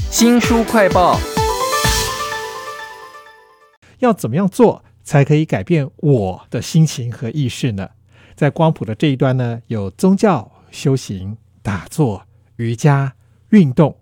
[0.00, 1.18] 新书快报，
[3.98, 7.90] 要怎么样做才可以改变我的心情和意识呢？
[8.34, 12.26] 在光谱的这一端呢，有宗教、修行、打坐、
[12.56, 13.14] 瑜伽、
[13.50, 13.96] 运动；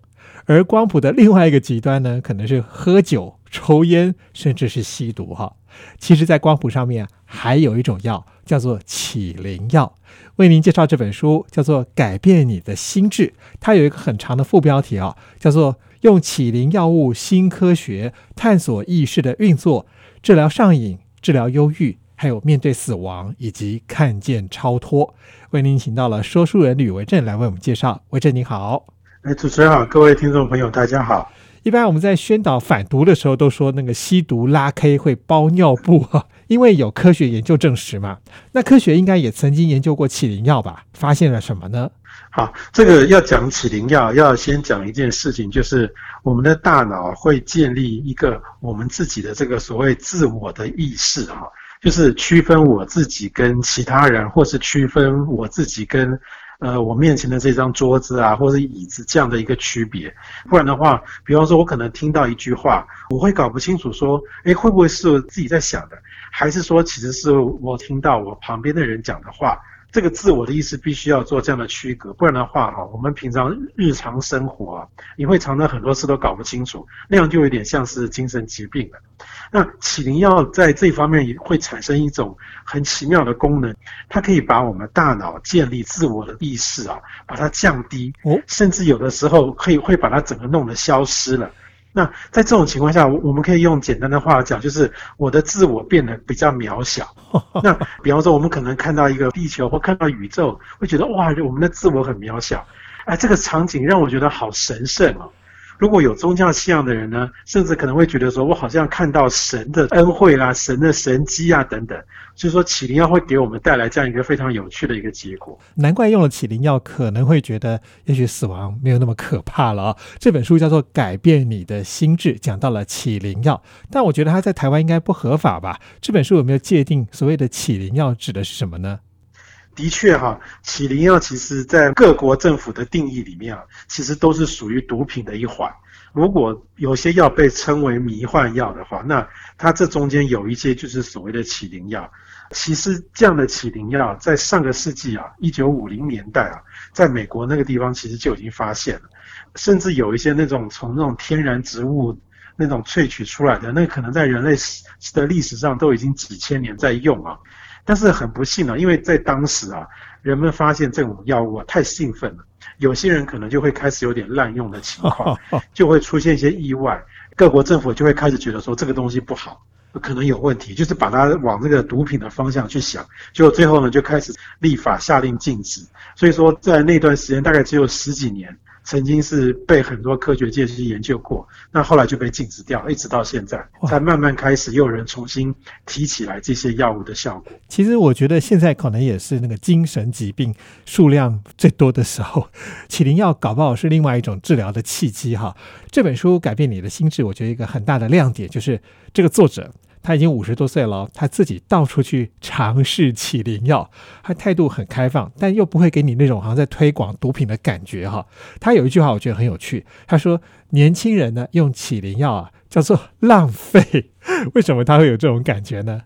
[0.45, 5.33] 而光谱的另外一个极端呢，可能是喝酒、抽烟，甚至是吸毒。
[5.33, 5.55] 哈，
[5.99, 9.95] 其实，在光谱上面还有一种药，叫做启灵药。
[10.35, 13.27] 为您介绍这本书，叫做《改变你的心智》，
[13.61, 19.85] 它有一个很长的副标题啊，叫做“用启灵药物新科学探索意识的运作，
[20.21, 25.15] 治疗上瘾、治疗忧郁，还有面对死亡以及看见超脱”。
[25.51, 28.01] 为您请到了说书人吕维正来为我们介绍。
[28.09, 28.85] 维正你好，
[29.21, 31.31] 哎，主持人好，各位听众朋友大家好。
[31.63, 36.27] 一般我们在宣导反毒的时候，都说那个吸毒拉 K 会包尿布哈。
[36.47, 38.17] 因为有科学研究证实嘛，
[38.51, 40.83] 那科学应该也曾经研究过起灵药吧？
[40.93, 41.89] 发现了什么呢？
[42.29, 45.93] 好，这个要讲起灵药，要先讲一件事情，就是
[46.23, 51.47] 我们的大脑会建立一个我们自己的这个所谓自我的意识哈，
[51.81, 56.19] 就是区分我自己跟其他人，或是区分我自己跟。
[56.61, 60.15] 呃，我面前的这张桌子啊，或者椅子这样的一个区别，
[60.47, 65.97] 不然的话，比方说，我可能听到一句话，我会搞不清楚，说，哎，会不会是我自己在想的，
[66.31, 69.59] 还是说，其实是我听到我旁边的人讲的话。
[69.91, 78.99] 这个自我的意识必须要做这样的区隔，不然的话，哈，我们平常日常生活啊，你会常常很多事都搞不清楚，那样就有点像是精神疾病了。
[79.51, 83.75] 那启灵药在这方面也会产生一种很奇妙的功能，
[84.07, 88.13] 它可以把我们大脑建立自我的意识啊，把它降低，
[88.47, 91.51] 甚至有的时候可以会把它整个弄得消失了。
[91.93, 97.07] 那在这种情况下，我们可以用简单的话讲，就是我的自我变得比较渺小。
[97.63, 102.65] 那比方说，我们可能看到一个地球或看到宇宙，会觉得哇，我们的自我很渺小。
[103.05, 105.29] 哎，这个场景让我觉得好神圣哦。
[105.81, 111.99] 如果有宗教信仰的人呢，甚至可能会觉得说，我好像看到神的恩惠啦、神的神迹啊等等。
[112.35, 115.59] 所以说，起灵药会给我们带来这样一个非常有趣的一个结果。
[115.73, 119.97] 难怪用了起灵药，可能会觉得也许死亡没有那么可怕了啊。
[120.19, 123.59] 这本书叫做《改变你的心智》，讲到了起灵药，
[123.89, 125.79] 但我觉得它在台湾应该不合法吧？
[125.99, 128.99] 这本书有没有界定所谓的起灵药指的是什么呢？
[129.75, 135.71] 的确哈，起灵药其实在各国政府的定义里面啊，其实都是属于毒品的一环。
[136.13, 139.25] 如果有些药被称为迷幻药的话，那
[139.57, 142.11] 它这中间有一些就是所谓的起灵药。
[142.51, 146.59] 其实这样的起灵药在上个世纪啊，一九五零年代啊，
[146.91, 149.03] 在美国那个地方其实就已经发现了，
[149.55, 152.19] 甚至有一些那种从那种天然植物
[152.57, 154.83] 那种萃取出来的，那可能在人类史
[155.13, 157.39] 的历史上都已经几千年在用啊。
[157.83, 159.87] 但是很不幸啊，因为在当时啊，
[160.21, 162.43] 人们发现这种药物啊太兴奋了，
[162.77, 165.37] 有些人可能就会开始有点滥用的情况，
[165.73, 167.03] 就会出现一些意外。
[167.35, 169.65] 各国政府就会开始觉得说这个东西不好，
[170.01, 175.81] 可能有问题，就是把它往这个毒品的方向去想，就最后呢就开始立法下令禁止。
[176.15, 178.57] 所以说在那段时间大概只有十几年。
[178.83, 185.53] 曾经是被很多科学界去研究过，那后来就被禁止掉，一直到现在才慢慢开始又有人重新
[185.85, 187.53] 提起来这些药物的效果。
[187.67, 190.53] 其实我觉得现在可能也是那个精神疾病
[190.85, 192.47] 数量最多的时候，
[192.87, 195.55] 起灵药搞不好是另外一种治疗的契机哈。
[195.89, 198.81] 这本书改变你的心智，我觉得一个很大的亮点就是
[199.13, 199.71] 这个作者。
[200.01, 203.89] 他已经五十多岁了，他自己到处去尝试起灵药，
[204.23, 208.25] 他态度很开放，但又不会给你那种好像在推广毒品的感觉哈。
[208.59, 210.41] 他有一句话我觉得很有趣，他说
[210.71, 214.11] ：“年轻人呢用起灵药啊叫做浪费。
[214.53, 216.01] ”为什么他会有这种感觉呢？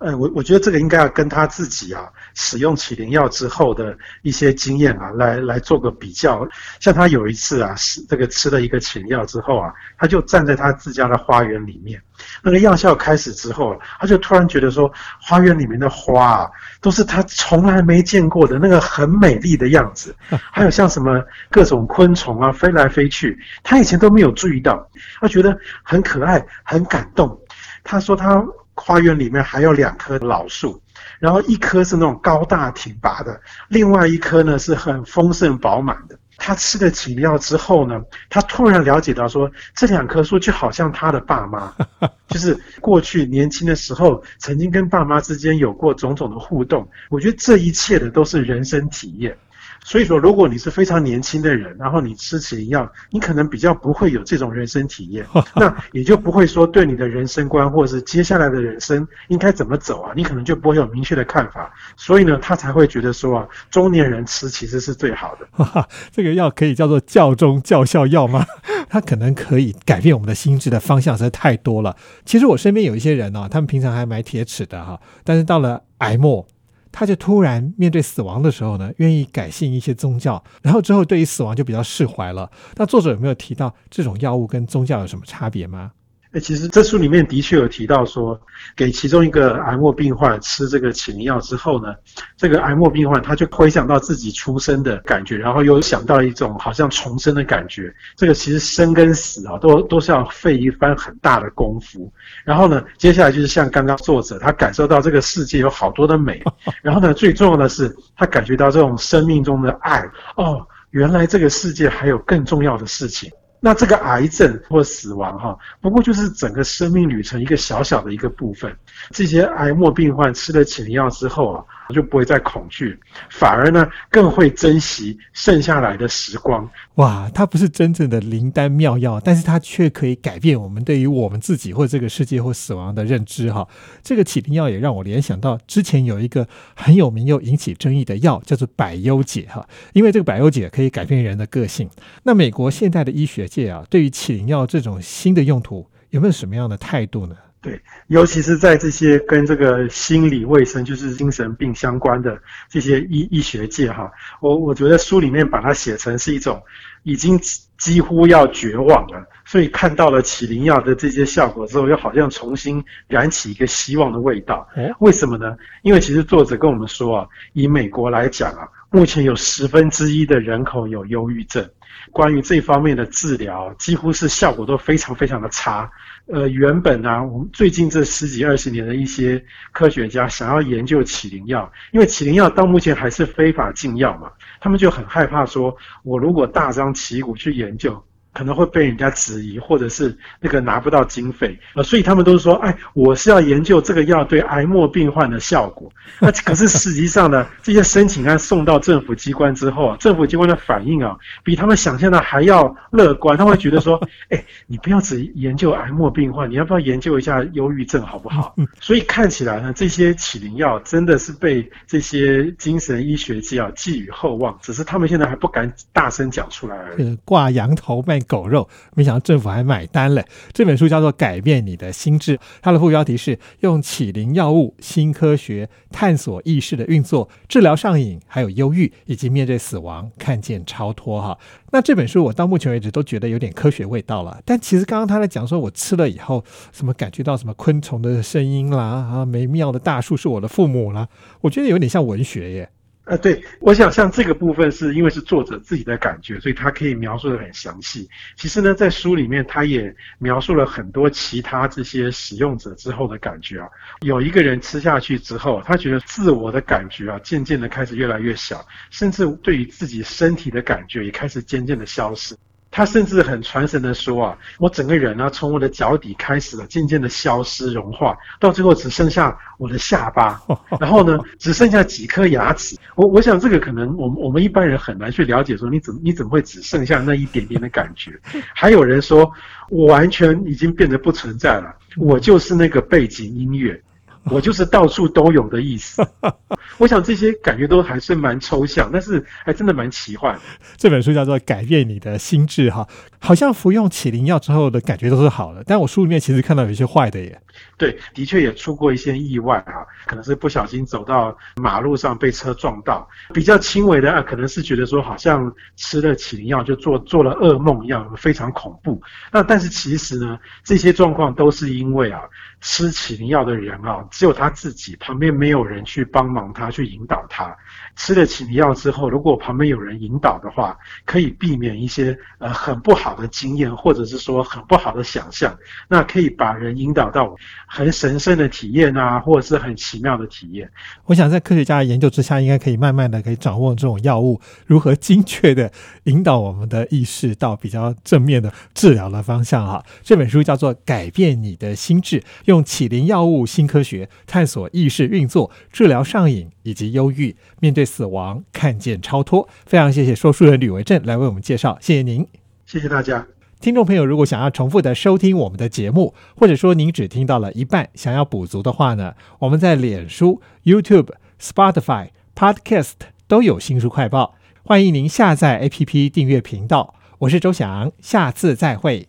[0.00, 6.48] 哎，我我觉得这个应该要跟他自己啊使用起灵药之后的一些经验啊来来做个比较。
[6.80, 12.00] 像他有一次啊，是这个吃了一个起灵药之后啊，他就站在他自家的花园里面，
[12.42, 14.90] 那个药效开始之后，他就突然觉得说，
[15.20, 16.50] 花园里面的花啊
[16.80, 20.16] 都是他从来没见过的那个很美丽的样子，
[20.50, 24.88] 还有像什么各种昆虫啊飞来飞去，他以前都没有注意到，
[25.20, 27.38] 他觉得很可爱，很感动。
[27.84, 28.42] 他说他。
[28.74, 30.80] 花园里面还有两棵老树，
[31.18, 36.18] 然后一棵是那种高大挺拔的，另外一棵呢是很丰盛饱满的。
[36.42, 38.00] 他吃了起药之后呢，
[38.30, 41.70] 他突然了解到说，这两棵树就好像他的爸妈，
[42.28, 46.88] 就是过去年轻的时候曾经跟爸妈之间有过种种的互动。
[47.10, 49.36] 我觉得这一切的都是人生体验。
[49.82, 61.72] 所以说，如果你是非常年轻的人，然后你吃起药，你可能比较不会有这种人生体验， 那也就不会说对你的人生观或者是接下来的人生应该怎么走啊，你可能就不会有明确的看法。
[61.96, 65.88] 所以呢，他才会觉得说啊，中年人吃其实是最好的。
[66.12, 68.44] 这个药可以叫做教中教效药吗？
[68.88, 71.96] 它可能可以改变我们的心智的方向实在太多了。
[72.24, 76.46] 其实我身边有一些人呢、他们平常还买铁齿的哈，但是到了癌末。
[76.92, 82.50] 他就突然面对死亡的时候呢，愿意改信一些宗教，然后之后对于死亡就比较释怀了。
[82.76, 85.92] 那作者有没有提到这种药物跟宗教有什么差别吗？
[86.32, 88.40] 哎，其实这书里面的确有提到说，
[88.76, 91.92] 给其中一个癌末病患吃这个起灵药之后呢，
[92.36, 97.92] 这个癌末病患他就回想到自己出生的感觉，然后又想到一种好像重生的感觉。
[98.14, 102.12] 这个其实生跟死啊，都都是要费一番很大的功夫。
[102.44, 106.40] 然后呢，接下来就是像刚刚作者他感受到这个世界有好多的美，
[106.80, 110.08] 然后呢，最重要的是他感觉到这种生命中的爱。
[110.36, 113.28] 哦，原来这个世界还有更重要的事情。
[113.60, 118.74] 那这个癌症或死亡哈，不过就是整个生命旅程一个小小的一个部分。
[119.10, 122.98] 这些癌末病患吃了起灵药之后啊，就不会再恐惧，
[123.30, 126.68] 反而呢更会珍惜剩下来的时光。
[126.96, 133.66] 哇，它不是真正的灵丹妙药，但是它却可以改变我们对于我们自己或这个世界或死亡的认知哈。
[134.02, 141.88] 这个起灵药也让我联想到之前有一个很有名又引起争议的药，叫做百忧解哈，因为这个百忧解可以改变人的个性。
[142.24, 147.36] 那美国现代的医学界啊，对于起灵药这种新的用途，有没有什么样的态度呢？
[147.62, 152.40] 对，尤其是在这些跟这个心理卫生，就是精神病相关的
[152.70, 154.10] 这些医医学界哈，
[154.40, 156.62] 我我觉得书里面把它写成是一种
[157.02, 157.38] 已经
[157.76, 164.66] 几乎要绝望了，所以看到了起灵药的这些效果之后，又好像重新燃起一个希望的味道。
[165.00, 165.54] 为什么呢？
[165.82, 171.68] 因为其实作者跟我们说啊，以美国来讲啊，目前有十分之一的人口有忧郁症。
[172.12, 175.88] 关于这方面的治疗，几乎是效果都非常非常的差。
[176.26, 179.42] 呃，原本呢，我们最近这十几二十年的一些
[179.72, 188.02] 科学家想要研究起灵药，因为起灵药到目前还是非法禁药嘛，他们就很害怕说，我如果大张旗鼓去研究。
[188.32, 195.90] 可能会被人家质疑，或者是那个拿不到经费呃，所以他们都是说，哎，我是要研究这个药对癌末病患的效果。
[196.20, 203.36] 那可是实际上呢， 这些申请案送到政府机关之后啊，政府机关的反应啊，比他们想象的还要乐观。
[203.36, 208.54] 他会觉得说，哎，你不要只研究癌末病患，你要不要研究一下忧郁症好不好？
[208.80, 217.18] 所以看起来呢，这些起灵药真的是被这些精神医学界啊寄予厚望，只是他们现在还不敢大声讲出来而已。
[217.24, 218.19] 挂羊头卖。
[218.26, 220.24] 狗肉，没想到政府还买单了。
[220.52, 231.20] 这本书叫做《改变你的心智》，它的副标题是用起灵药物新科学探索意识的运作，治疗上瘾，还有忧郁，以及面对死亡看见超脱。
[231.20, 231.38] 哈，
[231.72, 234.40] 那这本书我到目前为止都觉得有点科学味道了。
[234.44, 241.08] 但其实刚刚他在讲说，我吃了以后什么感觉到什么昆虫的声音啦，啊，美妙的大树是我的父母啦，
[241.40, 242.70] 我觉得有点像文学耶。
[243.10, 248.08] 啊，对，我想像这个部分是因为是作者自己的感觉，所以他可以描述的很详细。
[248.36, 253.68] 其实呢，在书里面他也描述了很多其他这些使用者之后的感觉啊。
[254.02, 262.36] 有一个人吃下去之后，他觉得自我的感觉啊，渐渐的开始越来越小，甚至对于自己身体的感觉也开始渐渐的消失。
[262.70, 270.40] 他甚至很传神的说啊，我整个人呢，从我的脚底开始了，渐渐的消失融化，到最后只剩下我的下巴，
[270.78, 272.76] 然后呢，只剩下几颗牙齿。
[272.94, 278.12] 我我想这个可能我们我们一般人很难去了解，说你怎你怎么会只剩下那一点点的感觉？
[278.54, 279.30] 还有人说
[279.68, 283.82] 我完全已经变得不存在了，我就是那个背景音乐。
[284.24, 286.06] 我就是到处都有的意思。
[286.80, 290.36] 我想这些感觉都还是蛮抽象，但是还真的蛮奇幻。
[290.78, 297.38] 这本书叫做《改变你的心智》哈，好像服用起灵药之后的感觉都是好的，但我书里面其实看到有一些坏的耶。
[297.76, 308.98] 对，的确也出过一些意外啊，可能是不小心走到马路上被车撞到，比较轻微的啊，可能是觉得说好像吃了起灵药就做做了噩梦一样，非常恐怖。
[309.30, 312.22] 那但是其实呢，这些状况都是因为啊。
[312.60, 317.56] 吃起灵药的人啊，只有他自己，旁边没有人去帮忙他，去引导他。
[317.96, 325.56] 吃了起灵药之后，如果旁边有人引导的话，可以避免一些呃很不好的经验，或者是说很不好的想象。
[325.88, 327.34] 那可以把人引导到
[327.66, 330.70] 很神圣的体验啊，或者是很奇妙的体验。
[331.06, 335.70] 我想在科学家的研究之下，应该可以慢慢的可以掌握这种药物如何精确的
[336.04, 339.82] 引导我们的意识到比较正面的治疗的方向哈。
[340.02, 342.20] 这本书叫做《改变你的心智》。
[342.50, 349.48] 用起灵药物新科学探索意识运作，治疗上瘾以及忧郁，面对死亡看见超脱。
[349.66, 352.26] 非常谢谢说书人吕维正来为我们介绍，谢谢您，
[352.66, 353.24] 谢谢大家。
[353.60, 362.94] 听众朋友，如果想要重复的收听我们的节目，或者说您只听到了一半，想要补足的话呢，我们在脸书、YouTube、Spotify、Podcast
[363.28, 366.96] 都有新书快报，欢迎您下载 APP 订阅频道。
[367.20, 369.06] 我是周翔，下次再会。